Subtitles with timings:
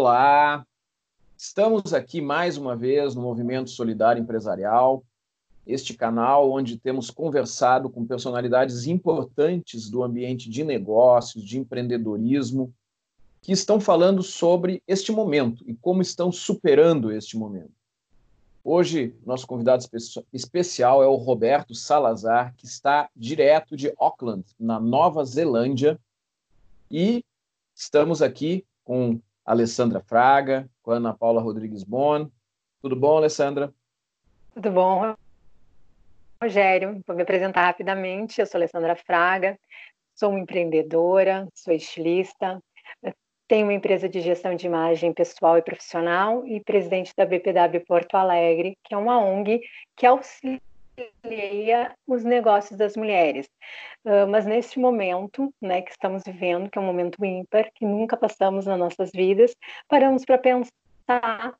[0.00, 0.64] Olá,
[1.36, 5.02] estamos aqui mais uma vez no Movimento Solidário Empresarial,
[5.66, 12.72] este canal onde temos conversado com personalidades importantes do ambiente de negócios, de empreendedorismo,
[13.42, 17.74] que estão falando sobre este momento e como estão superando este momento.
[18.62, 19.84] Hoje, nosso convidado
[20.32, 25.98] especial é o Roberto Salazar, que está direto de Auckland, na Nova Zelândia,
[26.88, 27.24] e
[27.74, 32.28] estamos aqui com Alessandra Fraga, com a Ana Paula Rodrigues Bon.
[32.82, 33.72] Tudo bom, Alessandra?
[34.52, 35.14] Tudo bom,
[36.42, 37.02] Rogério.
[37.06, 38.40] Vou me apresentar rapidamente.
[38.40, 39.58] Eu sou Alessandra Fraga,
[40.14, 42.62] sou empreendedora, sou estilista,
[43.48, 48.14] tenho uma empresa de gestão de imagem pessoal e profissional e presidente da BPW Porto
[48.14, 49.62] Alegre, que é uma ONG
[49.96, 50.60] que auxilia
[52.06, 53.48] os negócios das mulheres.
[54.04, 58.16] Uh, mas neste momento, né, que estamos vivendo, que é um momento ímpar, que nunca
[58.16, 59.54] passamos nas nossas vidas,
[59.88, 61.54] paramos para pensar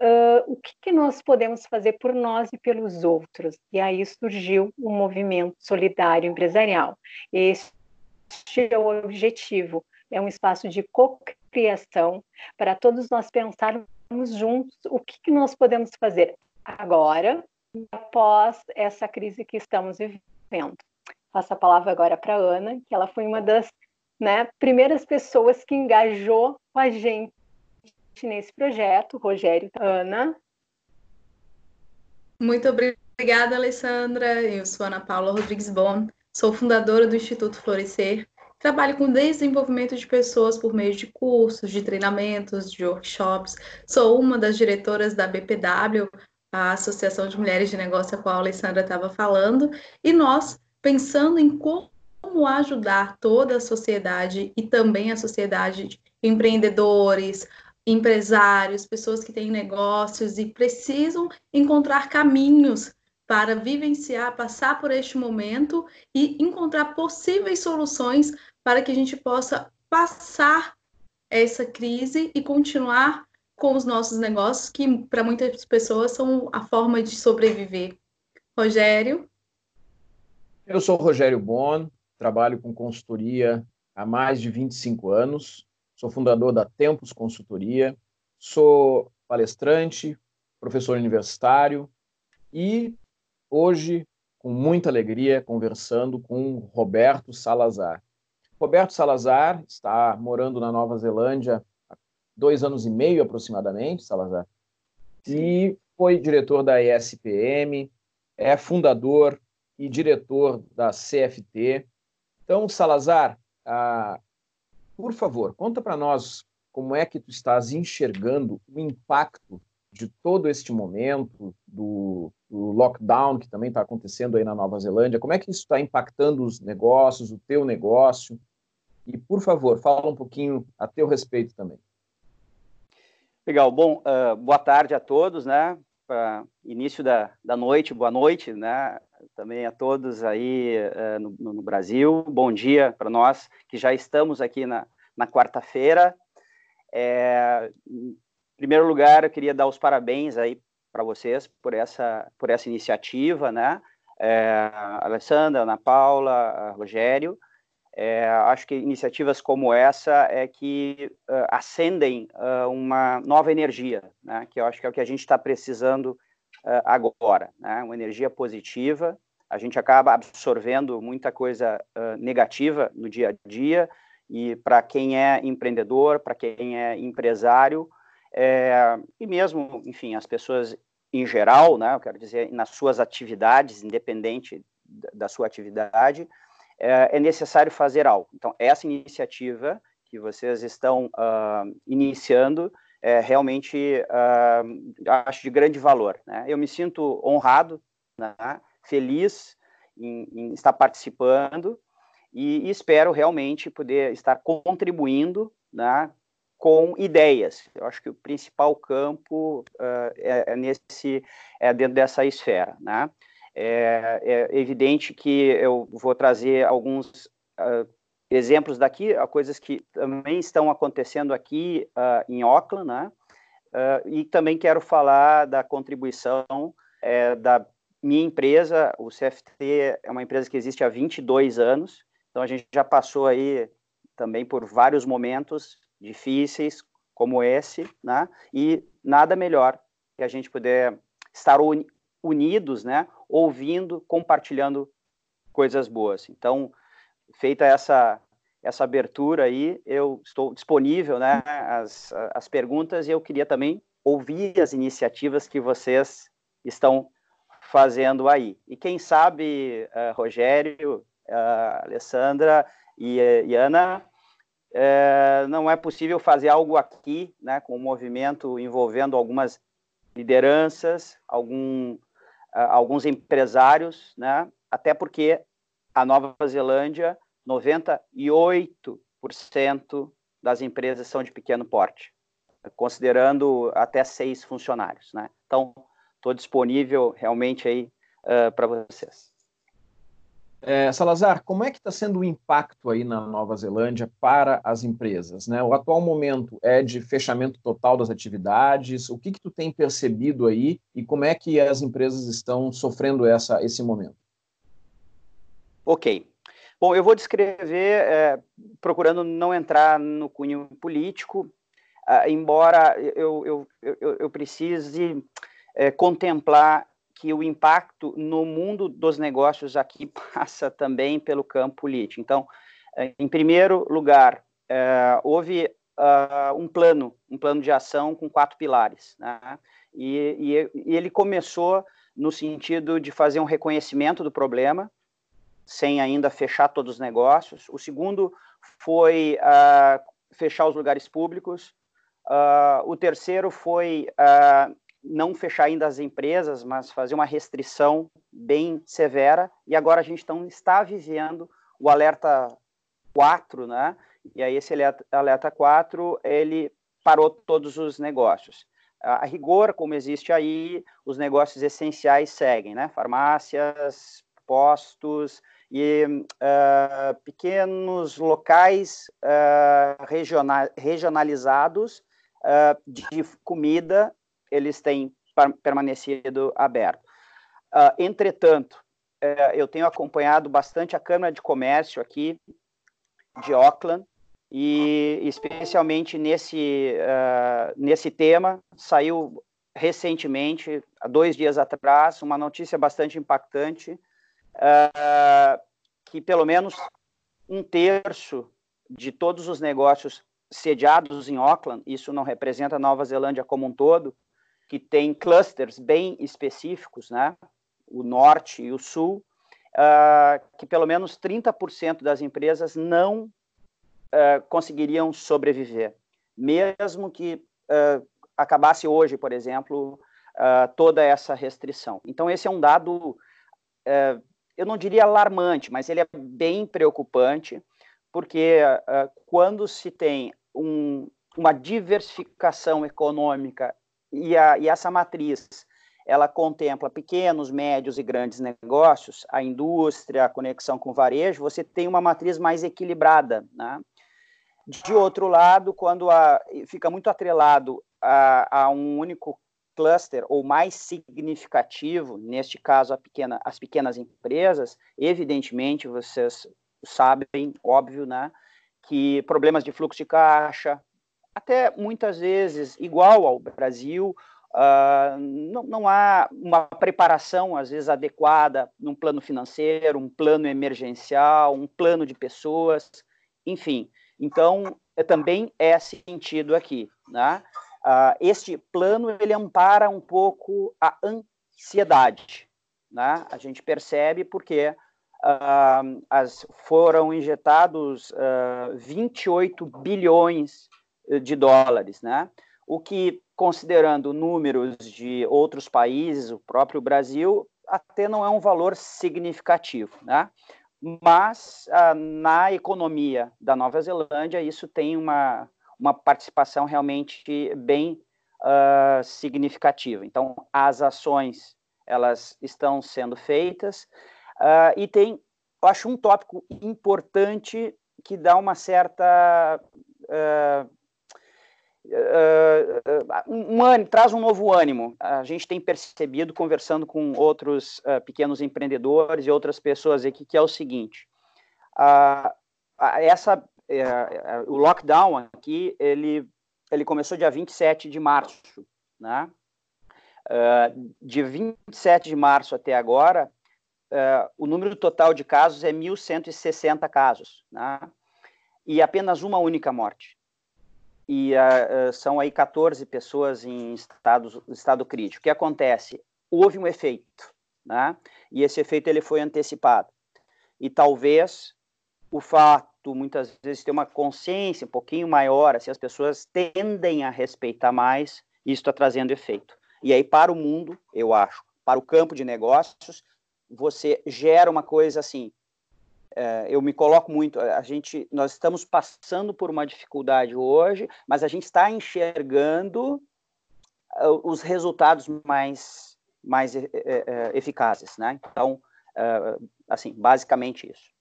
[0.00, 3.56] uh, o que, que, nós podemos fazer por nós e pelos outros.
[3.72, 6.98] E aí surgiu o movimento solidário empresarial.
[7.32, 7.72] Este
[8.70, 12.22] é o objetivo, é um espaço de cocriação
[12.56, 13.86] para todos nós pensarmos
[14.36, 16.34] juntos o que, que nós podemos fazer
[16.64, 17.44] agora
[17.90, 20.76] após essa crise que estamos vivendo.
[21.32, 23.68] Passo a palavra agora para a Ana, que ela foi uma das
[24.20, 27.32] né, primeiras pessoas que engajou com a gente
[28.22, 29.18] nesse projeto.
[29.18, 30.36] Rogério, Ana.
[32.40, 34.42] Muito obrigada, Alessandra.
[34.42, 38.28] Eu sou Ana Paula Rodrigues Bon, sou fundadora do Instituto Florescer.
[38.58, 43.56] Trabalho com desenvolvimento de pessoas por meio de cursos, de treinamentos, de workshops.
[43.86, 46.08] Sou uma das diretoras da BPW,
[46.54, 49.70] a Associação de Mulheres de Negócio a qual a Alessandra estava falando,
[50.04, 51.90] e nós, pensando em como
[52.46, 57.46] ajudar toda a sociedade e também a sociedade de empreendedores,
[57.84, 62.94] empresários, pessoas que têm negócios e precisam encontrar caminhos
[63.26, 68.32] para vivenciar, passar por este momento e encontrar possíveis soluções
[68.62, 70.74] para que a gente possa passar
[71.28, 73.24] essa crise e continuar
[73.56, 77.96] com os nossos negócios, que para muitas pessoas são a forma de sobreviver.
[78.56, 79.28] Rogério?
[80.66, 81.88] Eu sou Rogério Bon,
[82.18, 87.96] trabalho com consultoria há mais de 25 anos, sou fundador da Tempos Consultoria,
[88.38, 90.18] sou palestrante,
[90.60, 91.88] professor universitário
[92.52, 92.94] e
[93.50, 94.06] hoje,
[94.38, 98.02] com muita alegria, conversando com Roberto Salazar.
[98.60, 101.64] Roberto Salazar está morando na Nova Zelândia
[102.36, 104.46] dois anos e meio aproximadamente, Salazar,
[105.26, 107.90] e foi diretor da ESPM,
[108.36, 109.40] é fundador
[109.78, 111.86] e diretor da CFT.
[112.44, 114.20] Então, Salazar, ah,
[114.96, 119.60] por favor, conta para nós como é que tu estás enxergando o impacto
[119.92, 125.20] de todo este momento do, do lockdown que também está acontecendo aí na Nova Zelândia.
[125.20, 128.38] Como é que isso está impactando os negócios, o teu negócio?
[129.06, 131.78] E, por favor, fala um pouquinho a teu respeito também.
[133.46, 133.70] Legal.
[133.70, 135.76] Bom, uh, boa tarde a todos, né?
[136.08, 138.98] Uh, início da, da noite, boa noite, né?
[139.36, 142.24] Também a todos aí uh, no, no, Brasil.
[142.26, 146.14] Bom dia para nós que já estamos aqui na, na quarta-feira.
[146.90, 148.16] É, em
[148.56, 150.58] primeiro lugar, eu queria dar os parabéns aí
[150.90, 153.78] para vocês por essa, por essa iniciativa, né?
[154.18, 154.70] É,
[155.02, 157.38] Alessandra, Ana Paula, Rogério.
[157.96, 164.46] É, acho que iniciativas como essa é que uh, acendem uh, uma nova energia, né,
[164.50, 166.18] que eu acho que é o que a gente está precisando
[166.64, 169.16] uh, agora, né, uma energia positiva.
[169.48, 171.80] A gente acaba absorvendo muita coisa
[172.18, 173.88] negativa no dia a dia,
[174.28, 177.88] e para quem é empreendedor, para quem é empresário,
[178.34, 180.76] é, e mesmo, enfim, as pessoas
[181.12, 186.28] em geral, né, eu quero dizer, nas suas atividades, independente da sua atividade,
[186.78, 188.28] é, é necessário fazer algo.
[188.34, 192.72] Então, essa iniciativa que vocês estão uh, iniciando
[193.02, 196.18] é realmente uh, acho de grande valor.
[196.26, 196.44] Né?
[196.48, 197.82] Eu me sinto honrado,
[198.18, 198.34] né?
[198.84, 199.56] feliz
[199.98, 201.78] em, em, estar participando
[202.32, 206.10] e, espero realmente poder estar contribuindo né,
[206.56, 207.68] com ideias.
[207.74, 211.22] Eu acho que o principal campo uh, é, é, nesse
[211.60, 213.10] é dentro dessa esfera, né?
[213.54, 214.20] É,
[214.50, 217.26] é evidente que eu vou trazer alguns
[217.60, 217.88] uh,
[218.30, 223.12] exemplos daqui, coisas que também estão acontecendo aqui uh, em Auckland, né?
[223.72, 227.66] Uh, e também quero falar da contribuição é, da
[228.02, 232.66] minha empresa, o CFT é uma empresa que existe há 22 anos, então a gente
[232.72, 233.68] já passou aí
[234.16, 236.82] também por vários momentos difíceis,
[237.14, 238.28] como esse, né?
[238.52, 239.78] E nada melhor
[240.16, 240.98] que a gente poder
[241.32, 241.60] estar
[242.24, 243.06] unidos, né?
[243.28, 244.90] Ouvindo, compartilhando
[245.52, 246.28] coisas boas.
[246.28, 246.72] Então,
[247.38, 248.20] feita essa
[248.62, 251.42] essa abertura aí, eu estou disponível, né?
[251.44, 256.30] As, as perguntas e eu queria também ouvir as iniciativas que vocês
[256.64, 257.08] estão
[257.60, 258.58] fazendo aí.
[258.66, 262.66] E quem sabe, uh, Rogério, uh, Alessandra
[262.96, 264.02] e, e Ana,
[264.72, 269.60] uh, não é possível fazer algo aqui, né, com o um movimento envolvendo algumas
[270.16, 271.98] lideranças, algum,
[272.54, 275.42] alguns empresários, né, até porque
[275.94, 277.18] a Nova Zelândia,
[277.48, 280.12] 98%
[280.42, 282.12] das empresas são de pequeno porte,
[282.76, 285.28] considerando até seis funcionários, né?
[285.46, 285.74] Então,
[286.16, 287.92] estou disponível realmente aí
[288.24, 289.33] uh, para vocês.
[290.66, 294.82] É, Salazar, como é que está sendo o impacto aí na Nova Zelândia para as
[294.82, 295.46] empresas?
[295.46, 295.62] Né?
[295.62, 299.10] O atual momento é de fechamento total das atividades.
[299.10, 303.26] O que, que tu tem percebido aí e como é que as empresas estão sofrendo
[303.26, 304.16] essa, esse momento?
[305.84, 306.26] Ok.
[306.80, 308.40] Bom, eu vou descrever, é,
[308.80, 311.42] procurando não entrar no cunho político,
[312.08, 313.68] uh, embora eu, eu,
[314.00, 315.22] eu, eu precise
[315.74, 322.20] é, contemplar que o impacto no mundo dos negócios aqui passa também pelo campo político.
[322.20, 322.46] Então,
[322.96, 328.56] é, em primeiro lugar, é, houve uh, um plano, um plano de ação com quatro
[328.56, 329.58] pilares, né?
[329.92, 331.84] e, e, e, ele começou
[332.16, 334.90] no sentido de fazer um reconhecimento do problema,
[335.66, 337.66] sem ainda fechar todos os negócios.
[337.70, 338.32] O segundo
[338.78, 340.00] foi uh,
[340.32, 341.74] fechar os lugares públicos.
[342.26, 344.06] Uh, o terceiro foi
[345.04, 349.50] não fechar ainda as empresas, mas fazer uma restrição bem severa.
[349.66, 351.48] E agora a gente então, está vivendo
[351.78, 352.56] o alerta
[353.12, 353.96] 4, né?
[354.34, 354.72] E aí esse
[355.12, 356.72] alerta 4, ele
[357.04, 358.66] parou todos os negócios.
[359.02, 362.88] A rigor, como existe aí, os negócios essenciais seguem, né?
[362.88, 371.98] Farmácias, postos e uh, pequenos locais uh, regionalizados
[372.40, 373.06] uh, de
[373.42, 374.14] comida
[374.54, 375.12] eles têm
[375.62, 377.04] permanecido aberto.
[377.72, 378.74] Uh, entretanto,
[379.22, 382.38] uh, eu tenho acompanhado bastante a Câmara de Comércio aqui
[383.42, 384.04] de Auckland,
[384.50, 389.42] e especialmente nesse, uh, nesse tema, saiu
[389.76, 393.98] recentemente, há dois dias atrás, uma notícia bastante impactante,
[394.54, 395.60] uh,
[396.04, 396.76] que pelo menos
[397.48, 398.48] um terço
[398.88, 400.22] de todos os negócios
[400.52, 404.14] sediados em Auckland, isso não representa Nova Zelândia como um todo,
[404.68, 407.36] que tem clusters bem específicos, né?
[407.86, 409.24] o norte e o sul,
[409.74, 415.94] uh, que pelo menos 30% das empresas não uh, conseguiriam sobreviver,
[416.36, 417.34] mesmo que
[417.70, 418.06] uh,
[418.36, 419.98] acabasse hoje, por exemplo,
[420.74, 422.00] toda essa restrição.
[422.04, 423.16] Então, esse é um dado,
[424.56, 427.62] eu não diria alarmante, mas ele é bem preocupante,
[428.10, 428.58] porque
[429.26, 433.72] quando se tem um, uma diversificação econômica
[434.14, 435.48] e, a, e essa matriz
[436.06, 441.64] ela contempla pequenos, médios e grandes negócios, a indústria, a conexão com o varejo, você
[441.64, 443.46] tem uma matriz mais equilibrada.
[443.54, 443.80] Né?
[444.66, 449.38] De outro lado, quando a, fica muito atrelado a, a, um único
[449.74, 456.46] cluster ou mais significativo, neste caso pequena, as pequenas empresas, evidentemente vocês
[456.84, 457.26] sabem,
[457.62, 458.30] óbvio, né,
[458.86, 460.80] que problemas de fluxo de caixa,
[461.34, 464.14] até muitas vezes igual ao Brasil,
[464.54, 471.54] uh, não, não há uma preparação, às vezes, adequada num plano financeiro, um plano emergencial,
[471.54, 472.90] um plano de pessoas,
[473.44, 473.90] enfim.
[474.18, 476.88] Então, é, também é sentido aqui.
[477.08, 477.42] Né?
[477.84, 482.48] Uh, este plano, ele ampara um pouco a ansiedade.
[482.90, 483.26] Né?
[483.30, 484.74] A gente percebe porque
[485.24, 490.83] uh, as, foram injetados uh, 28 bilhões de
[491.36, 492.30] dólares, né?
[492.66, 498.74] O que, considerando números de outros países, o próprio Brasil, até não é um valor
[498.76, 500.30] significativo, né?
[501.02, 508.00] Mas ah, na economia da Nova Zelândia isso tem uma, uma participação realmente bem
[508.42, 510.04] uh, significativa.
[510.04, 511.56] Então as ações
[511.86, 513.86] elas estão sendo feitas
[514.40, 515.20] uh, e tem,
[515.62, 519.60] eu acho um tópico importante que dá uma certa
[520.02, 520.70] uh,
[521.86, 524.96] uh, um ânimo, traz um novo ânimo.
[524.98, 530.36] A gente tem percebido, conversando com outros uh, pequenos empreendedores e outras pessoas aqui, que
[530.36, 531.06] é o seguinte:
[531.78, 532.30] uh,
[532.98, 533.42] essa,
[534.46, 536.28] o lockdown aqui, ele
[536.70, 538.42] ele começou dia 27 de março,
[538.98, 539.30] né?
[541.00, 543.30] De 27 de março até agora,
[544.36, 547.78] o número total de casos é 1.160 casos, né?
[548.66, 550.18] E apenas uma única morte.
[551.08, 555.20] E uh, são aí 14 pessoas em estado, estado crítico.
[555.20, 556.02] O que acontece?
[556.30, 557.32] Houve um efeito,
[557.64, 557.96] né?
[558.32, 559.88] E esse efeito ele foi antecipado.
[560.58, 561.54] E talvez
[562.10, 567.10] o fato, muitas vezes, ter uma consciência um pouquinho maior, assim, as pessoas tendem a
[567.10, 569.56] respeitar mais, isso está trazendo efeito.
[569.82, 573.02] E aí, para o mundo, eu acho, para o campo de negócios,
[573.50, 575.32] você gera uma coisa assim.
[576.16, 577.40] É, eu me coloco muito.
[577.40, 582.96] A gente, nós estamos passando por uma dificuldade hoje, mas a gente está enxergando
[583.96, 586.54] uh, os resultados mais, mais
[587.34, 588.20] eficazes, né?
[588.30, 588.60] Então,
[589.68, 590.94] assim, basicamente isso.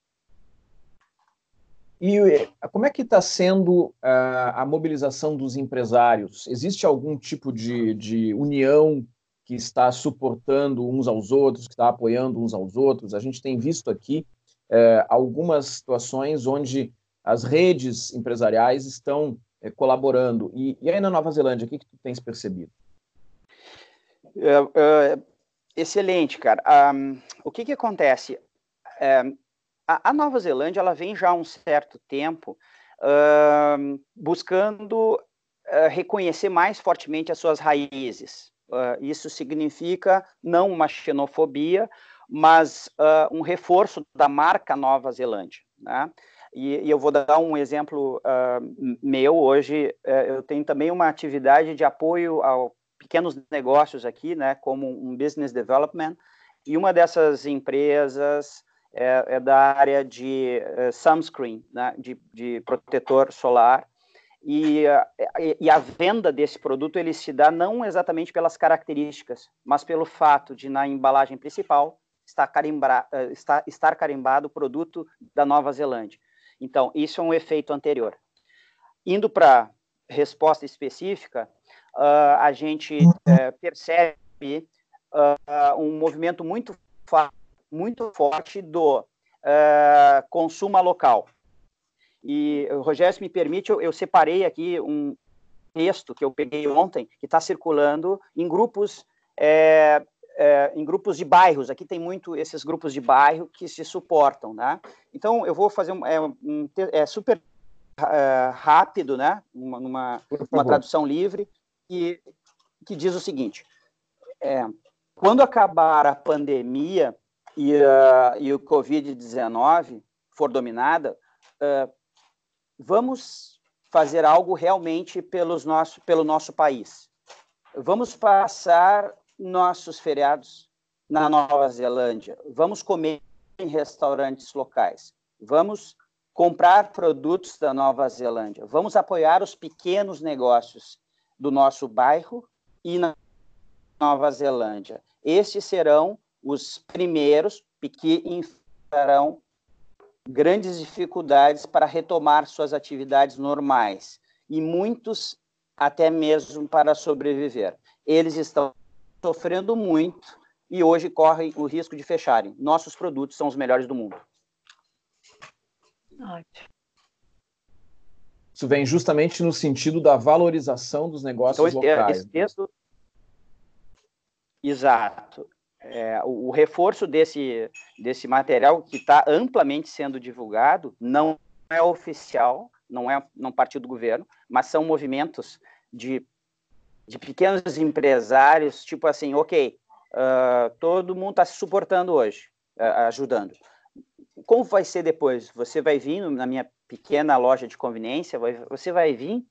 [2.06, 6.46] E como é que está sendo uh, a mobilização dos empresários?
[6.48, 9.08] Existe algum tipo de, de, união
[9.46, 13.14] que está suportando uns aos outros, que está apoiando uns aos outros?
[13.14, 14.26] A gente tem visto aqui
[14.74, 16.92] uh, algumas situações onde
[17.24, 20.52] as redes empresariais estão uh, colaborando.
[20.56, 22.72] E, e, aí na Nova Zelândia, o que, que tu tens percebido?
[24.36, 25.20] É, é,
[25.76, 26.62] excelente, cara.
[26.94, 28.40] Um, o que, que acontece?
[29.00, 29.24] É,
[29.88, 32.58] a, Nova Zelândia ela vem já há um certo tempo
[33.00, 38.52] uh, buscando uh, reconhecer mais fortemente as suas raízes.
[38.70, 41.90] Uh, isso significa não uma xenofobia,
[42.30, 42.90] mas
[43.32, 45.62] um reforço da marca Nova Zelândia.
[45.80, 46.10] Né?
[46.54, 48.22] E, e, eu vou dar um exemplo
[49.02, 49.94] meu hoje.
[50.04, 52.70] eu tenho também uma atividade de apoio a
[53.04, 56.16] pequenos negócios aqui, né, como um business development,
[56.66, 58.64] e uma dessas empresas
[58.94, 63.88] é, é da área de uh, sunscreen, né, de, de, protetor solar,
[64.42, 69.84] e, uh, e, a venda desse produto ele se dá não exatamente pelas características, mas
[69.84, 75.46] pelo fato de na embalagem principal estar, carimba, uh, estar, estar carimbado o produto da
[75.46, 76.20] Nova Zelândia.
[76.60, 78.18] Então, isso é um efeito anterior.
[79.06, 79.70] Indo para
[80.08, 81.50] resposta específica,
[81.96, 83.00] a gente
[83.60, 84.68] percebe
[85.78, 86.78] um movimento muito
[87.74, 91.28] muito forte do uh, consumo local.
[92.24, 95.18] E, Rogério, se me permite, eu, eu separei aqui um
[95.74, 101.26] texto que eu peguei ontem, que está circulando em grupos é, é, em grupos de
[101.26, 101.70] bairros.
[101.70, 104.80] Aqui tem muito esses grupos de bairro que se suportam, né?
[105.14, 107.38] Então eu vou fazer um, é, um é super
[108.00, 109.44] uh, rápido, né?
[109.54, 110.22] Uma, uma,
[110.52, 111.48] uma tradução livre
[111.88, 112.22] que
[112.86, 113.66] que diz o seguinte:
[114.42, 114.66] é,
[115.16, 117.16] quando acabar a pandemia,
[117.56, 121.18] e, uh, e o Covid-19 for dominada,
[121.62, 121.92] uh,
[122.78, 123.60] vamos
[123.92, 127.10] fazer algo realmente pelos nosso, pelo nosso país.
[127.76, 129.14] Vamos passar
[129.44, 130.70] nossos feriados
[131.10, 132.38] na Nova Zelândia.
[132.50, 133.22] Vamos comer
[133.60, 135.14] em restaurantes locais.
[135.40, 135.98] Vamos
[136.34, 138.66] comprar produtos da Nova Zelândia.
[138.66, 140.98] Vamos apoiar os pequenos negócios
[141.38, 142.48] do nosso bairro
[142.84, 143.16] e na
[144.00, 145.02] Nova Zelândia.
[145.24, 147.64] Estes serão os primeiros
[148.00, 149.42] que enfrentarão
[150.28, 155.38] grandes dificuldades para retomar suas atividades normais e muitos
[155.76, 157.76] até mesmo para sobreviver.
[158.06, 158.74] Eles estão
[159.24, 160.38] sofrendo muito
[160.70, 162.54] e hoje correm o risco de fecharem.
[162.60, 164.20] Nossos produtos são os melhores do mundo.
[166.20, 166.68] Ótimo.
[168.54, 172.18] Isso vem justamente no sentido da valorização dos negócios então, locais.
[172.18, 172.70] Esse texto...
[174.62, 175.50] Exato
[175.84, 181.38] é, o, o, reforço desse, desse material que está amplamente sendo divulgado não
[181.70, 185.60] é oficial, não é não partiu do governo, mas são movimentos
[185.92, 186.26] de,
[187.08, 189.78] de pequenos empresários, tipo assim, ok,
[190.14, 193.54] uh, todo mundo está se suportando hoje, uh, ajudando.
[194.46, 195.52] Como vai ser depois?
[195.56, 199.46] Você vai vir na minha pequena loja de conveniência, você vai vir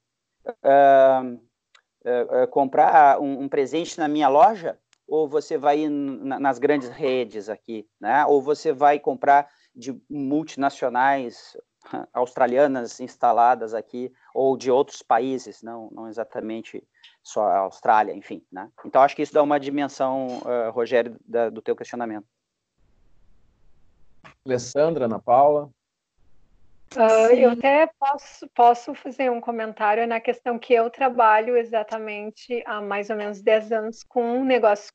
[0.48, 1.38] uh,
[2.50, 4.78] comprar um, um presente na minha loja?
[5.12, 8.24] ou você vai ir nas grandes redes aqui, né?
[8.24, 11.54] Ou você vai comprar de multinacionais
[12.12, 16.86] australianas instaladas aqui ou de outros países, não, não exatamente
[17.22, 18.70] só a Austrália, enfim, né?
[18.84, 22.26] Então acho que isso dá uma dimensão, uh, Rogério, da, do teu questionamento.
[24.44, 25.70] Alessandra, Ana Paula.
[26.94, 32.82] Uh, eu até posso, posso fazer um comentário na questão que eu trabalho exatamente há
[32.82, 34.90] mais ou menos 10 anos com negócios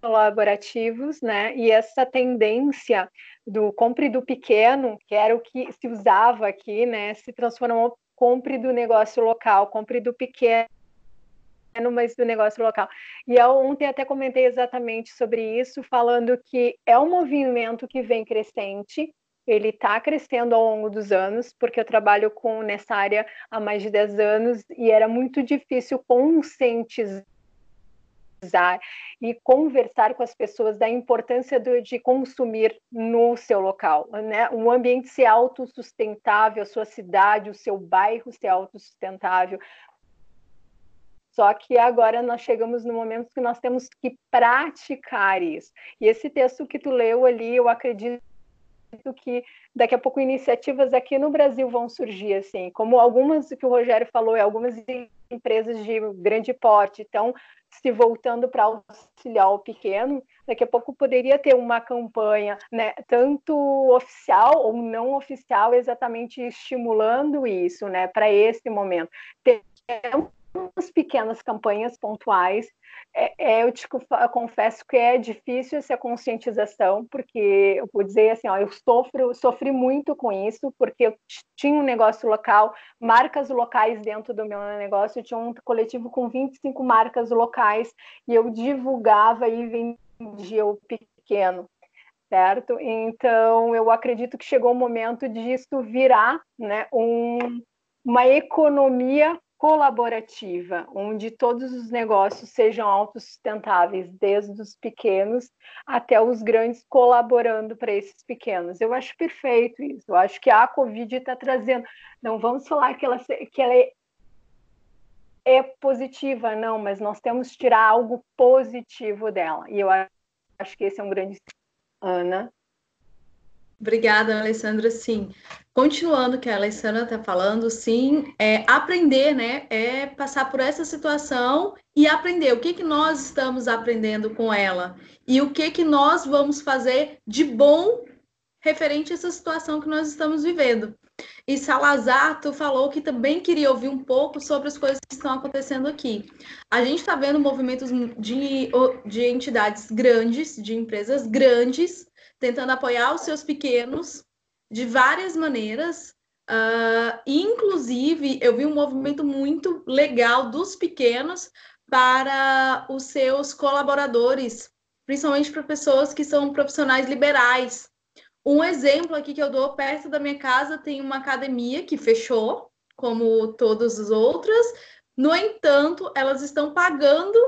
[0.00, 1.54] colaborativos, né?
[1.56, 3.08] E essa tendência
[3.46, 8.58] do compre do pequeno, que era o que se usava aqui, né, se transformou compre
[8.58, 10.68] do negócio local, compre do pequeno
[11.92, 12.88] mas do negócio local.
[13.26, 18.24] E eu ontem até comentei exatamente sobre isso, falando que é um movimento que vem
[18.24, 19.14] crescente,
[19.46, 23.82] ele está crescendo ao longo dos anos, porque eu trabalho com nessa área há mais
[23.82, 27.24] de 10 anos e era muito difícil conscientizar
[29.20, 34.48] e conversar com as pessoas da importância do, de consumir no seu local, né?
[34.50, 39.58] Um ambiente ser autossustentável, a sua cidade, o seu bairro ser autossustentável.
[41.32, 45.72] Só que agora nós chegamos no momento que nós temos que praticar isso.
[46.00, 48.20] E esse texto que tu leu ali, eu acredito
[49.14, 49.44] que
[49.74, 54.06] daqui a pouco iniciativas aqui no Brasil vão surgir, assim, como algumas que o Rogério
[54.12, 54.74] falou, algumas
[55.30, 57.34] empresas de grande porte estão
[57.70, 63.54] se voltando para auxiliar o pequeno, daqui a pouco poderia ter uma campanha, né, tanto
[63.94, 69.10] oficial ou não oficial, exatamente estimulando isso, né, para esse momento.
[69.44, 69.62] Tem
[70.54, 72.66] umas pequenas campanhas pontuais.
[73.14, 77.38] É, é, eu te eu confesso que é difícil essa conscientização, porque
[77.78, 81.16] eu vou dizer assim, ó, eu sofro, sofri muito com isso, porque eu
[81.56, 86.28] tinha um negócio local, marcas locais dentro do meu negócio, eu tinha um coletivo com
[86.28, 87.92] 25 marcas locais,
[88.28, 91.68] e eu divulgava e vendia o pequeno
[92.28, 92.78] certo?
[92.80, 97.60] Então, eu acredito que chegou o momento disso virar né, um,
[98.04, 105.52] uma economia colaborativa, onde todos os negócios sejam autossustentáveis, desde os pequenos
[105.86, 108.80] até os grandes, colaborando para esses pequenos.
[108.80, 110.06] Eu acho perfeito isso.
[110.08, 111.84] Eu acho que a Covid está trazendo.
[112.22, 113.92] Não vamos falar que ela, que ela é,
[115.44, 119.68] é positiva, não, mas nós temos que tirar algo positivo dela.
[119.68, 121.38] E eu acho que esse é um grande.
[122.00, 122.50] Ana.
[123.80, 124.90] Obrigada, Alessandra.
[124.90, 125.30] Sim,
[125.72, 129.66] continuando o que a Alessandra está falando, sim, é aprender, né?
[129.70, 134.96] É passar por essa situação e aprender o que, que nós estamos aprendendo com ela
[135.26, 138.04] e o que, que nós vamos fazer de bom
[138.62, 140.94] referente a essa situação que nós estamos vivendo.
[141.46, 145.34] E Salazar, tu falou que também queria ouvir um pouco sobre as coisas que estão
[145.34, 146.26] acontecendo aqui.
[146.70, 148.70] A gente está vendo movimentos de,
[149.06, 152.06] de entidades grandes, de empresas grandes,
[152.40, 154.24] tentando apoiar os seus pequenos
[154.70, 156.14] de várias maneiras.
[156.50, 161.50] Uh, inclusive, eu vi um movimento muito legal dos pequenos
[161.88, 164.70] para os seus colaboradores,
[165.06, 167.88] principalmente para pessoas que são profissionais liberais.
[168.44, 172.70] Um exemplo aqui que eu dou perto da minha casa tem uma academia que fechou,
[172.96, 174.66] como todas as outras.
[175.16, 177.38] No entanto, elas estão pagando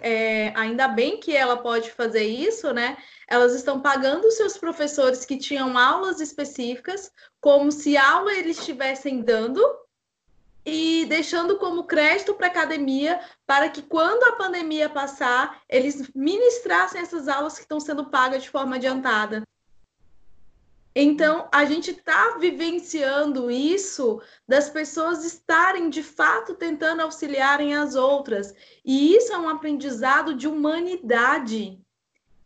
[0.00, 2.96] é, ainda bem que ela pode fazer isso, né?
[3.28, 9.60] Elas estão pagando seus professores que tinham aulas específicas, como se aula eles estivessem dando,
[10.64, 17.00] e deixando como crédito para a academia, para que quando a pandemia passar, eles ministrassem
[17.00, 19.42] essas aulas que estão sendo pagas de forma adiantada.
[20.94, 28.54] Então, a gente está vivenciando isso das pessoas estarem de fato tentando auxiliarem as outras.
[28.84, 31.80] E isso é um aprendizado de humanidade.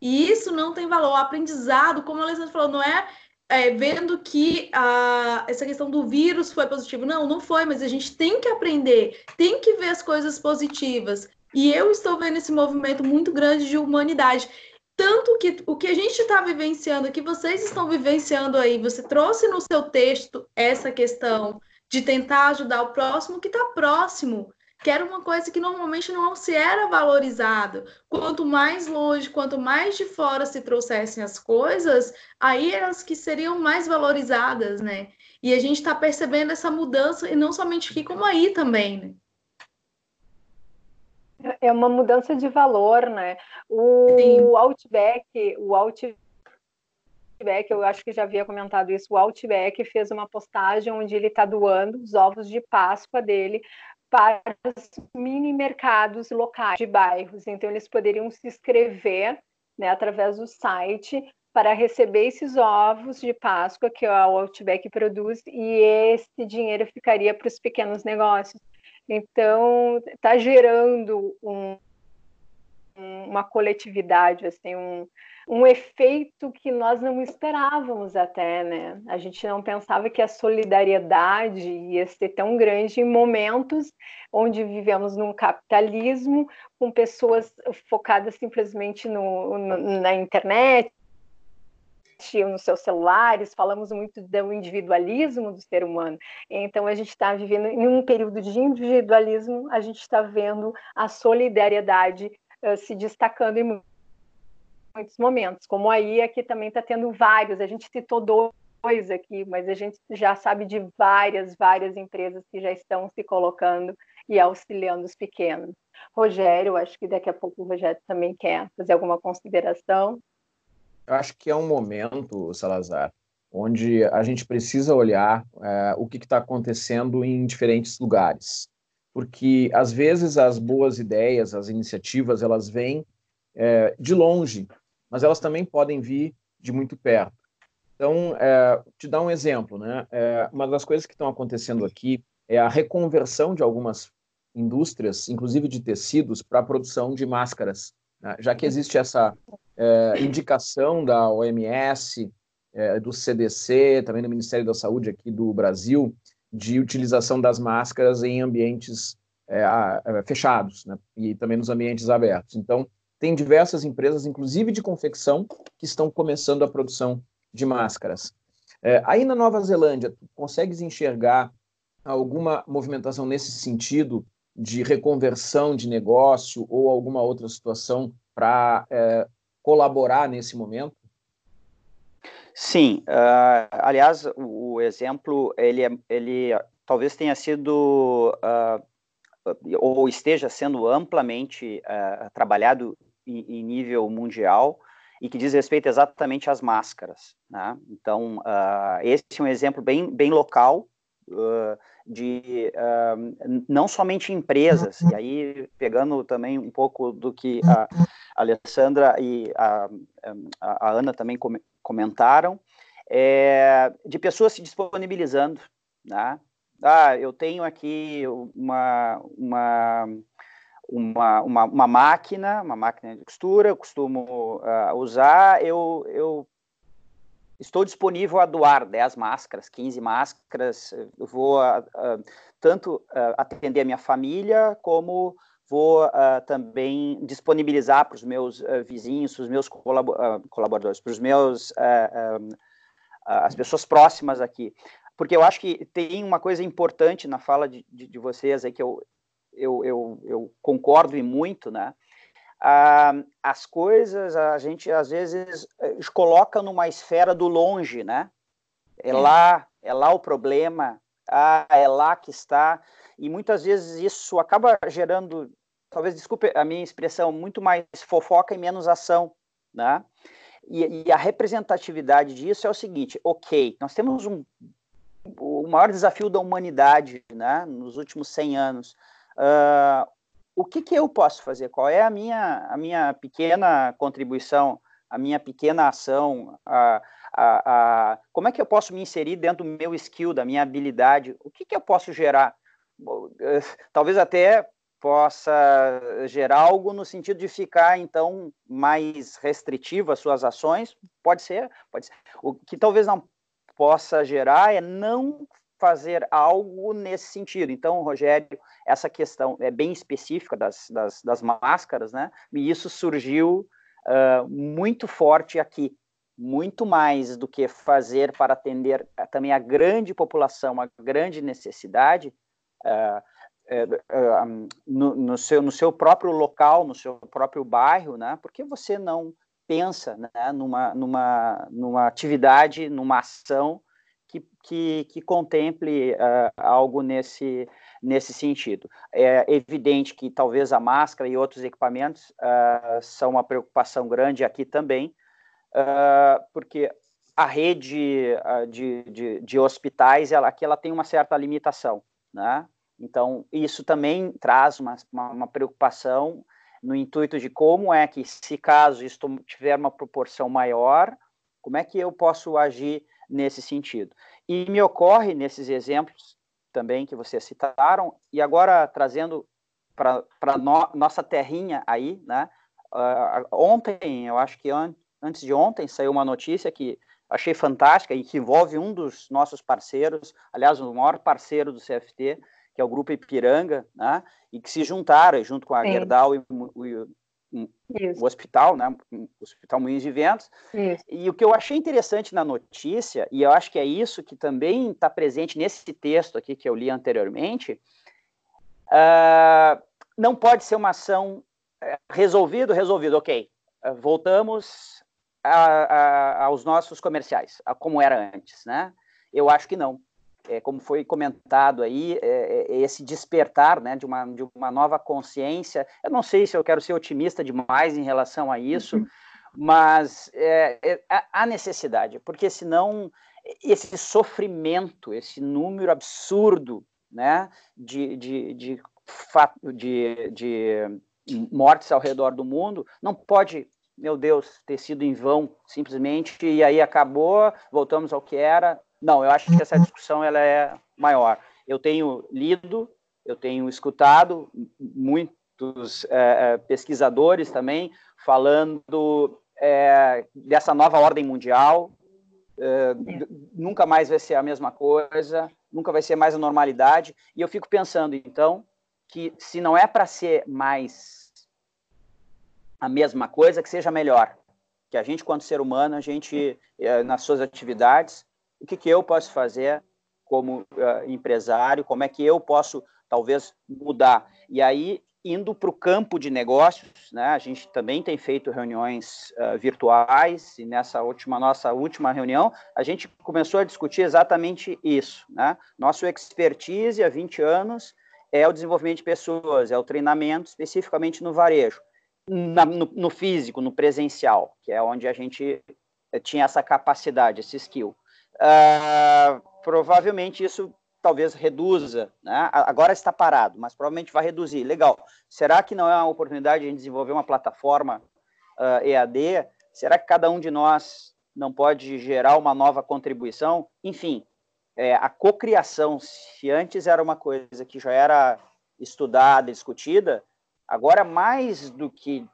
[0.01, 1.11] E isso não tem valor.
[1.11, 3.07] O aprendizado, como a Alessandra falou, não é,
[3.49, 7.05] é vendo que a, essa questão do vírus foi positivo.
[7.05, 11.27] Não, não foi, mas a gente tem que aprender, tem que ver as coisas positivas.
[11.53, 14.49] E eu estou vendo esse movimento muito grande de humanidade.
[14.97, 19.47] Tanto que o que a gente está vivenciando, que vocês estão vivenciando aí, você trouxe
[19.47, 24.51] no seu texto essa questão de tentar ajudar o próximo que está próximo,
[24.83, 27.85] que era uma coisa que normalmente não se era valorizado.
[28.09, 33.59] Quanto mais longe, quanto mais de fora se trouxessem as coisas, aí elas que seriam
[33.59, 35.09] mais valorizadas, né?
[35.43, 39.13] E a gente está percebendo essa mudança, e não somente aqui, como aí também, né?
[41.61, 43.37] É uma mudança de valor, né?
[43.69, 44.55] O Sim.
[44.55, 46.17] Outback, o Outback,
[47.69, 51.45] eu acho que já havia comentado isso, o Outback fez uma postagem onde ele está
[51.45, 53.61] doando os ovos de Páscoa dele
[54.09, 57.45] para os mini mercados locais de bairros.
[57.45, 59.37] Então, eles poderiam se inscrever
[59.77, 61.23] né, através do site
[61.53, 65.79] para receber esses ovos de Páscoa que o Outback produz e
[66.13, 68.61] esse dinheiro ficaria para os pequenos negócios.
[69.09, 71.77] Então, está gerando um,
[72.97, 75.07] uma coletividade, assim, um,
[75.47, 79.01] um efeito que nós não esperávamos até, né?
[79.07, 83.93] A gente não pensava que a solidariedade ia ser tão grande em momentos
[84.31, 87.53] onde vivemos num capitalismo com pessoas
[87.89, 90.91] focadas simplesmente no, no na internet,
[92.45, 96.17] nos seus celulares, falamos muito do individualismo do ser humano.
[96.49, 101.07] Então, a gente está vivendo em um período de individualismo, a gente está vendo a
[101.07, 102.31] solidariedade
[102.63, 103.81] uh, se destacando em
[104.95, 109.69] muitos momentos, como aí aqui também está tendo vários, a gente citou dois aqui, mas
[109.69, 113.95] a gente já sabe de várias, várias empresas que já estão se colocando
[114.27, 115.75] e auxiliando os pequenos.
[116.15, 120.19] Rogério, acho que daqui a pouco o Rogério também quer fazer alguma consideração.
[121.07, 123.13] Eu acho que é um momento, Salazar,
[123.51, 128.67] onde a gente precisa olhar é, o que está acontecendo em diferentes lugares,
[129.13, 133.05] porque às vezes as boas ideias, as iniciativas, elas vêm
[133.55, 134.67] é, de longe,
[135.09, 137.33] mas elas também podem vir de muito perto.
[137.95, 140.05] Então, é, te dar um exemplo, né?
[140.11, 144.11] É, uma das coisas que estão acontecendo aqui é a reconversão de algumas
[144.53, 147.93] indústrias, inclusive de tecidos, para a produção de máscaras?
[148.39, 149.35] Já que existe essa
[149.75, 152.31] é, indicação da OMS,
[152.73, 156.15] é, do CDC, também do Ministério da Saúde aqui do Brasil,
[156.51, 159.63] de utilização das máscaras em ambientes é,
[160.25, 160.97] fechados né?
[161.15, 162.55] e também nos ambientes abertos.
[162.55, 162.87] Então,
[163.19, 165.45] tem diversas empresas, inclusive de confecção,
[165.77, 167.21] que estão começando a produção
[167.53, 168.33] de máscaras.
[169.05, 171.51] Aí na Nova Zelândia, tu consegues enxergar
[172.05, 174.23] alguma movimentação nesse sentido
[174.57, 179.27] de reconversão de negócio ou alguma outra situação para é,
[179.61, 180.95] colaborar nesse momento?
[182.55, 186.49] Sim, uh, aliás, o, o, exemplo ele, é, ele
[186.87, 188.83] talvez tenha sido uh,
[189.77, 194.79] ou esteja sendo amplamente uh, trabalhado em, em, nível mundial
[195.21, 197.35] e que diz respeito exatamente às máscaras.
[197.47, 197.77] Né?
[197.89, 198.41] Então,
[199.03, 200.87] esse é um exemplo bem, bem local
[202.05, 202.71] de
[203.67, 207.87] não somente empresas, e aí pegando também um pouco do que a
[208.35, 209.89] Alessandra e a,
[210.61, 211.37] a Ana também
[211.81, 212.59] comentaram,
[213.09, 215.61] é, de pessoas se disponibilizando,
[216.05, 216.39] né?
[216.81, 218.23] Ah, eu tenho aqui
[218.55, 220.05] uma, uma,
[220.87, 226.47] uma, uma, uma máquina, uma máquina de costura, eu costumo uh, usar, eu, eu
[227.59, 232.23] estou disponível a doar 10 máscaras, 15 máscaras, eu vou uh, uh,
[232.59, 235.35] tanto uh, atender a minha família, como
[235.69, 236.09] vou
[236.45, 241.73] também disponibilizar para os meus vizinhos, para os meus colaboradores, para os meus,
[243.25, 244.73] as pessoas próximas aqui.
[245.17, 248.71] Porque eu acho que tem uma coisa importante na fala de, de, de vocês aí
[248.71, 249.05] que eu,
[249.51, 251.93] eu, eu, eu concordo e muito, né?
[252.59, 258.29] Ah, as coisas a gente às vezes eh, coloca numa esfera do longe, né?
[258.97, 262.81] É lá, é lá o problema, ah, é lá que está,
[263.17, 265.51] e muitas vezes isso acaba gerando,
[265.89, 269.31] talvez desculpe a minha expressão, muito mais fofoca e menos ação,
[269.73, 270.03] né?
[270.67, 274.43] E, e a representatividade disso é o seguinte: ok, nós temos um,
[275.39, 277.65] o maior desafio da humanidade, né?
[277.65, 278.95] Nos últimos 100 anos.
[279.37, 280.09] Uh,
[280.57, 281.69] o que, que eu posso fazer?
[281.69, 286.59] Qual é a minha, a minha pequena contribuição, a minha pequena ação?
[286.65, 286.99] A,
[287.31, 290.63] a, a, como é que eu posso me inserir dentro do meu skill, da minha
[290.63, 291.35] habilidade?
[291.43, 292.55] O que, que eu posso gerar?
[293.39, 293.59] Eh,
[293.93, 294.67] talvez até
[294.99, 301.69] possa gerar algo no sentido de ficar então mais restritivo às suas ações, pode ser,
[301.91, 302.13] pode ser.
[302.41, 303.29] O que talvez não
[303.75, 305.47] possa gerar é não
[305.79, 307.71] fazer algo nesse sentido.
[307.71, 312.31] Então, Rogério, essa questão é bem específica das, das, das máscaras, né?
[312.53, 313.67] E isso surgiu
[314.07, 315.95] uh, muito forte aqui,
[316.37, 322.33] muito mais do que fazer para atender também a grande população, a grande necessidade.
[322.85, 323.21] Uh,
[323.71, 328.37] uh, no, no, seu, no seu próprio local, no seu próprio bairro, né?
[328.41, 329.33] Por que você não
[329.67, 333.81] pensa né, numa, numa, numa atividade, numa ação
[334.39, 337.67] que, que, que contemple uh, algo nesse,
[338.01, 338.89] nesse sentido.
[339.13, 344.65] É evidente que talvez a máscara e outros equipamentos uh, são uma preocupação grande aqui
[344.65, 345.13] também,
[345.73, 346.91] uh, porque
[347.35, 348.35] a rede
[348.69, 352.01] de, de, de, hospitais, ela, aqui ela tem uma certa limitação,
[352.33, 352.67] né?
[352.99, 356.43] Então, isso também traz uma, uma, uma preocupação
[356.81, 361.15] no intuito de como é que, se caso isto tiver uma proporção maior,
[361.61, 364.15] como é que eu posso agir nesse sentido.
[364.47, 366.37] E me ocorre nesses exemplos
[366.71, 369.45] também que vocês citaram, e agora trazendo
[369.95, 372.49] para no, nossa terrinha aí, né?
[372.93, 378.13] Uh, ontem, eu acho que an antes de ontem, saiu uma notícia que achei fantástica
[378.13, 382.39] e que envolve um dos nossos parceiros, aliás, o maior parceiro do CFT,
[382.75, 384.23] que é o Grupo Ipiranga, né?
[384.53, 385.91] E que se juntaram junto com a Sim.
[385.93, 386.41] Gerdau e,
[387.51, 390.51] o hospital, né, o Hospital Moinhos de Ventos.
[390.73, 391.03] Isso.
[391.09, 394.35] E o que eu achei interessante na notícia, e eu acho que é isso que
[394.35, 397.79] também está presente nesse texto aqui que eu li anteriormente,
[398.87, 399.81] uh,
[400.17, 401.43] não pode ser uma ação
[401.83, 403.49] uh, resolvido, resolvido, ok.
[403.85, 405.03] Uh, voltamos
[405.43, 408.93] a, a, aos nossos comerciais, a como era antes, né?
[409.31, 409.99] Eu acho que não
[410.47, 414.97] é, como foi comentado aí, é, é, esse despertar né, de, uma, de uma nova
[414.97, 415.85] consciência.
[416.03, 419.07] Eu não sei se eu quero ser otimista demais em relação a isso, uhum.
[419.55, 423.11] mas é, é, há necessidade, porque senão
[423.63, 428.81] esse sofrimento, esse número absurdo né, de, de, de,
[429.73, 430.99] de, de
[431.51, 436.63] mortes ao redor do mundo não pode meu Deus, ter sido em vão, simplesmente, e
[436.63, 441.39] aí acabou, voltamos ao que era, não, eu acho que essa discussão ela é maior.
[441.67, 442.89] Eu tenho lido,
[443.25, 447.91] eu tenho escutado muitos é, é, pesquisadores também
[448.25, 451.91] falando é, dessa nova ordem mundial.
[452.59, 452.95] É,
[453.53, 457.15] nunca mais vai ser a mesma coisa, nunca vai ser mais a normalidade.
[457.35, 458.65] E eu fico pensando, então,
[459.07, 461.31] que se não é para ser mais
[462.79, 464.35] a mesma coisa, que seja melhor.
[464.89, 468.25] Que a gente, quanto ser humano, a gente, é, nas suas atividades,
[468.59, 469.83] o que, que eu posso fazer
[470.27, 474.29] como uh, empresário, como é que eu posso, talvez, mudar.
[474.49, 479.31] E aí, indo para o campo de negócios, né, a gente também tem feito reuniões
[479.37, 485.25] uh, virtuais, e nessa última, nossa última reunião, a gente começou a discutir exatamente isso.
[485.29, 485.57] Né?
[485.77, 487.93] Nosso expertise há 20 anos
[488.31, 491.81] é o desenvolvimento de pessoas, é o treinamento, especificamente no varejo.
[492.29, 495.63] Na, no, no físico, no presencial, que é onde a gente
[496.11, 497.95] eh, tinha essa capacidade, esse skill
[498.41, 502.49] uh, provavelmente isso talvez reduza, né?
[502.51, 504.63] agora está parado, mas provavelmente vai reduzir.
[504.63, 504.97] Legal.
[505.29, 508.01] Será que não é uma oportunidade de desenvolver uma plataforma
[508.59, 509.47] uh, ah, EAD?
[509.71, 513.67] Será que cada um de nós não pode gerar uma nova contribuição?
[513.83, 514.25] Enfim,
[514.75, 518.39] é, a cocriação, se antes era uma coisa que já era
[518.79, 520.23] estudada, discutida,
[520.67, 522.27] agora mais do que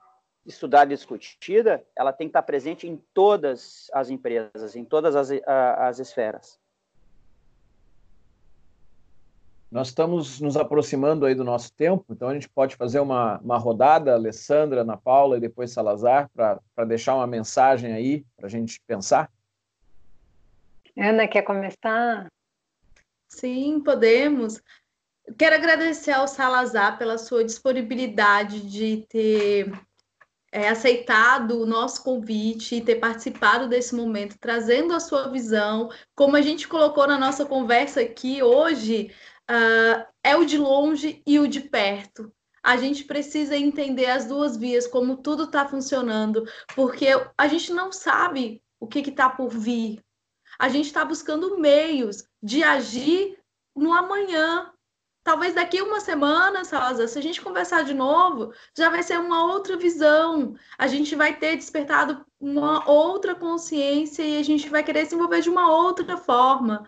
[0.45, 5.29] estudada e discutida, ela tem que estar presente em todas as empresas, em todas as,
[5.77, 6.59] as esferas.
[9.71, 13.57] Nós estamos nos aproximando aí do nosso tempo, então a gente pode fazer uma, uma
[13.57, 18.79] rodada, Alessandra, Ana Paula e depois Salazar, para deixar uma mensagem aí para a gente
[18.85, 19.31] pensar.
[20.95, 22.31] Ana, quer começar?
[23.27, 24.61] Sim, podemos.
[25.39, 29.73] Quero agradecer ao Salazar pela sua disponibilidade de ter
[30.53, 35.89] é, aceitado o nosso convite e ter participado desse momento, trazendo a sua visão.
[36.15, 39.11] Como a gente colocou na nossa conversa aqui hoje,
[39.49, 42.31] uh, é o de longe e o de perto.
[42.61, 47.91] A gente precisa entender as duas vias, como tudo está funcionando, porque a gente não
[47.91, 50.01] sabe o que está por vir.
[50.59, 53.39] A gente está buscando meios de agir
[53.75, 54.71] no amanhã,
[55.23, 59.45] Talvez daqui uma semana, Salazar, se a gente conversar de novo, já vai ser uma
[59.45, 60.55] outra visão.
[60.77, 65.41] A gente vai ter despertado uma outra consciência e a gente vai querer se envolver
[65.41, 66.85] de uma outra forma.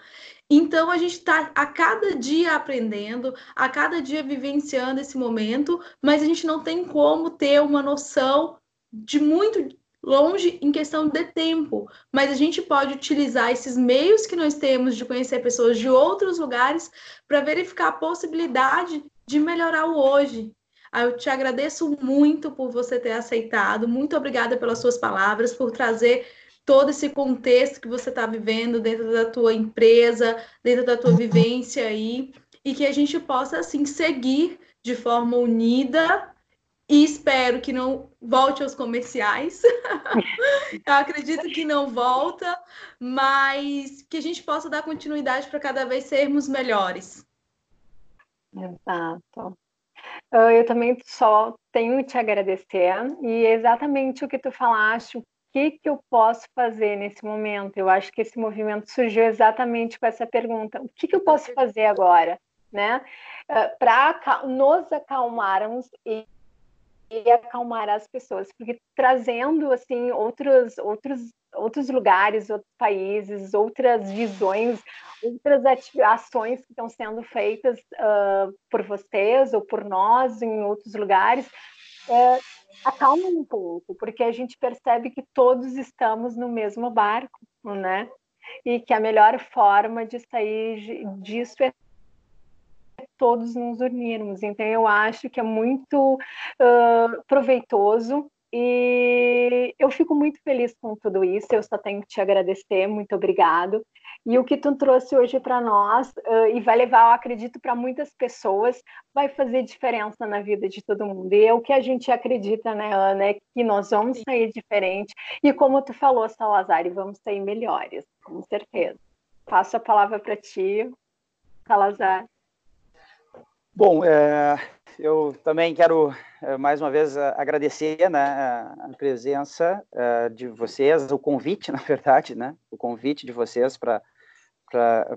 [0.50, 6.22] Então, a gente está a cada dia aprendendo, a cada dia vivenciando esse momento, mas
[6.22, 8.58] a gente não tem como ter uma noção
[8.92, 14.36] de muito longe em questão de tempo, mas a gente pode utilizar esses meios que
[14.36, 16.92] nós temos de conhecer pessoas de outros lugares
[17.28, 20.54] para verificar a possibilidade de melhorar o hoje.
[20.92, 25.72] Ah, eu te agradeço muito por você ter aceitado, muito obrigada pelas suas palavras, por
[25.72, 26.28] trazer
[26.64, 31.88] todo esse contexto que você está vivendo dentro da tua empresa, dentro da tua vivência
[31.88, 32.32] aí,
[32.64, 36.34] e que a gente possa, assim, seguir de forma unida
[36.88, 39.62] e espero que não volte aos comerciais.
[40.86, 42.58] Eu acredito que não volta,
[43.00, 47.26] mas que a gente possa dar continuidade para cada vez sermos melhores.
[48.54, 49.58] Exato.
[50.32, 55.72] Ah, eu também só tenho te agradecer e exatamente o que tu falaste, o que,
[55.72, 57.78] que eu posso fazer nesse momento?
[57.78, 61.54] Eu acho que esse movimento surgiu exatamente com essa pergunta: o que, que eu posso
[61.54, 62.40] fazer agora?
[62.72, 63.02] Né?
[63.48, 66.26] Ah, para nos acalmarmos e
[67.10, 71.22] e acalmar as pessoas, porque trazendo assim outros outros
[71.54, 74.82] outros lugares, outros países, outras visões,
[75.24, 75.64] outras
[76.04, 81.50] ações que estão sendo feitas uh, por vocês ou por nós em outros lugares,
[82.10, 82.40] é,
[82.84, 88.10] acalma um pouco, porque a gente percebe que todos estamos no mesmo barco, né?
[88.64, 91.74] E que a melhor forma de sair disso é
[93.18, 94.44] todos nos unirmos.
[94.44, 101.24] Então, eu acho que é muito uh, proveitoso e eu fico muito feliz com tudo
[101.26, 101.48] isso.
[101.52, 103.86] Eu só tenho que te agradecer, muito obrigado.
[104.26, 107.76] E o que tu trouxe hoje para nós, uh, e vai levar, eu acredito, para
[107.76, 108.82] muitas pessoas,
[109.14, 111.34] vai fazer diferença na vida de todo mundo.
[111.34, 115.14] E é o que a gente acredita, né, Ana, é que nós vamos sair diferente.
[115.44, 118.98] E como tu falou, Salazar, vamos sair melhores, com certeza.
[119.46, 120.90] Passo a palavra para ti,
[121.68, 122.26] Salazar.
[123.78, 124.58] Bom, é,
[124.98, 128.20] eu também quero é, mais uma vez agradecer né,
[128.80, 134.02] a presença é, de vocês, o convite, na verdade, né, o convite de vocês para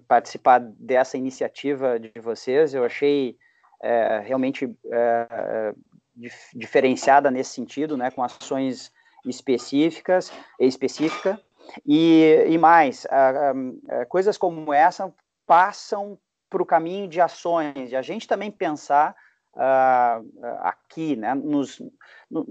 [0.08, 2.74] participar dessa iniciativa de vocês.
[2.74, 3.36] Eu achei
[3.80, 5.72] é, realmente é,
[6.16, 8.90] dif diferenciada nesse sentido, né, com ações
[9.24, 11.40] específicas, específica
[11.86, 15.14] e, e mais, a, a, coisas como essa
[15.46, 16.18] passam
[16.48, 19.14] para o caminho de ações, de a gente também pensar
[19.54, 21.80] uh, aqui, né, nos,
[22.30, 22.44] no,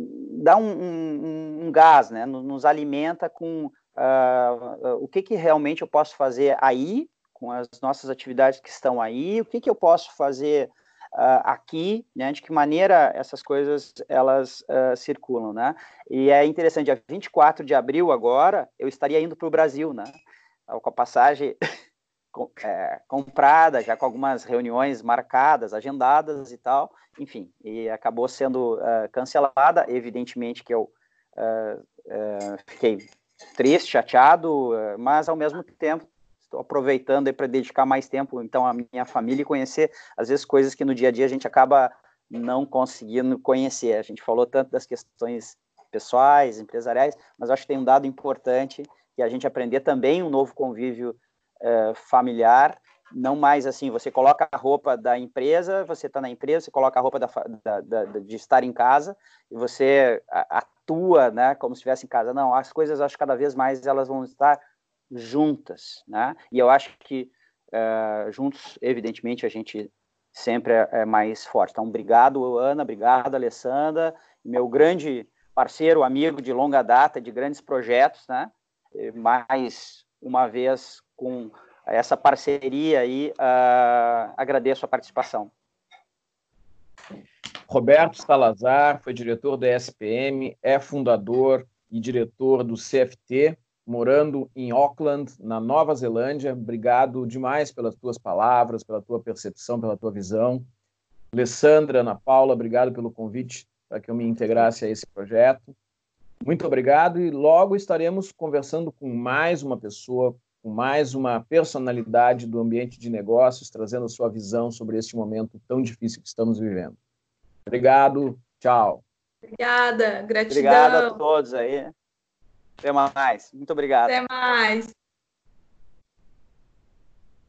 [0.43, 5.87] dá um, um, um, gás, né, nos alimenta com uh, o que, que realmente eu
[5.87, 10.15] posso fazer aí, com as nossas atividades que estão aí, o que, que eu posso
[10.15, 10.69] fazer
[11.13, 15.75] uh, aqui, né, de que maneira essas coisas elas uh, circulam, né?
[16.09, 20.05] E é interessante, dia 24 de abril agora, eu estaria indo para o Brasil, né?
[20.67, 21.55] Com a passagem
[22.63, 29.09] é, comprada, já com algumas reuniões marcadas, agendadas e tal, enfim, e acabou sendo uh,
[29.11, 30.91] cancelada, evidentemente que eu
[32.65, 33.07] fiquei
[33.55, 36.07] triste, chateado, mas ao mesmo tempo
[36.47, 40.73] estou aproveitando para dedicar mais tempo então à minha família e conhecer às vezes coisas
[40.73, 41.91] que no dia a dia a gente acaba
[42.29, 43.93] não conseguindo conhecer.
[43.93, 45.57] A gente falou tanto das questões
[45.91, 48.83] pessoais, empresariais, mas acho que tem um dado importante
[49.15, 51.15] que a gente aprender também um novo convívio
[51.61, 52.79] uh, familiar,
[53.11, 56.99] não mais assim, você coloca a roupa da empresa, você está na empresa, você coloca
[56.99, 57.29] a roupa da,
[57.63, 59.15] da, da, de estar em casa
[59.49, 62.33] e você atua, né, como se estivesse em casa.
[62.33, 64.59] Não, as coisas acho que cada vez mais elas vão estar
[65.09, 66.35] juntas, né?
[66.51, 67.31] E eu acho que
[67.73, 69.89] uh, juntos, evidentemente, a gente
[70.33, 71.71] sempre é, é, mais forte.
[71.71, 78.27] Então, obrigado, Ana, obrigado, Alessandra, meu grande parceiro, amigo de longa data, de grandes projetos,
[78.27, 78.51] né?
[79.15, 81.51] Mais uma vez com
[81.85, 85.51] essa parceria aí, uh, agradeço a participação.
[87.67, 95.33] Roberto Salazar foi diretor da SPM, é fundador e diretor do CFT, morando em Auckland,
[95.39, 96.53] na Nova Zelândia.
[96.53, 100.63] Obrigado demais pelas tuas palavras, pela tua percepção, pela tua visão.
[101.31, 105.75] Alessandra, Ana Paula, obrigado pelo convite para que eu me integrasse a esse projeto.
[106.45, 110.35] Muito obrigado e logo estaremos conversando com mais uma pessoa,
[110.67, 115.61] com mais uma personalidade do ambiente de negócios, trazendo a sua visão sobre este momento
[115.65, 116.97] tão difícil que estamos vivendo.
[117.65, 118.37] Obrigado.
[118.59, 119.01] Tchau.
[119.41, 120.23] Obrigada.
[120.23, 120.57] Gratidão.
[120.57, 121.89] Obrigado a todos aí.
[122.77, 123.49] Até mais.
[123.53, 124.11] Muito obrigado.
[124.11, 124.93] Até mais.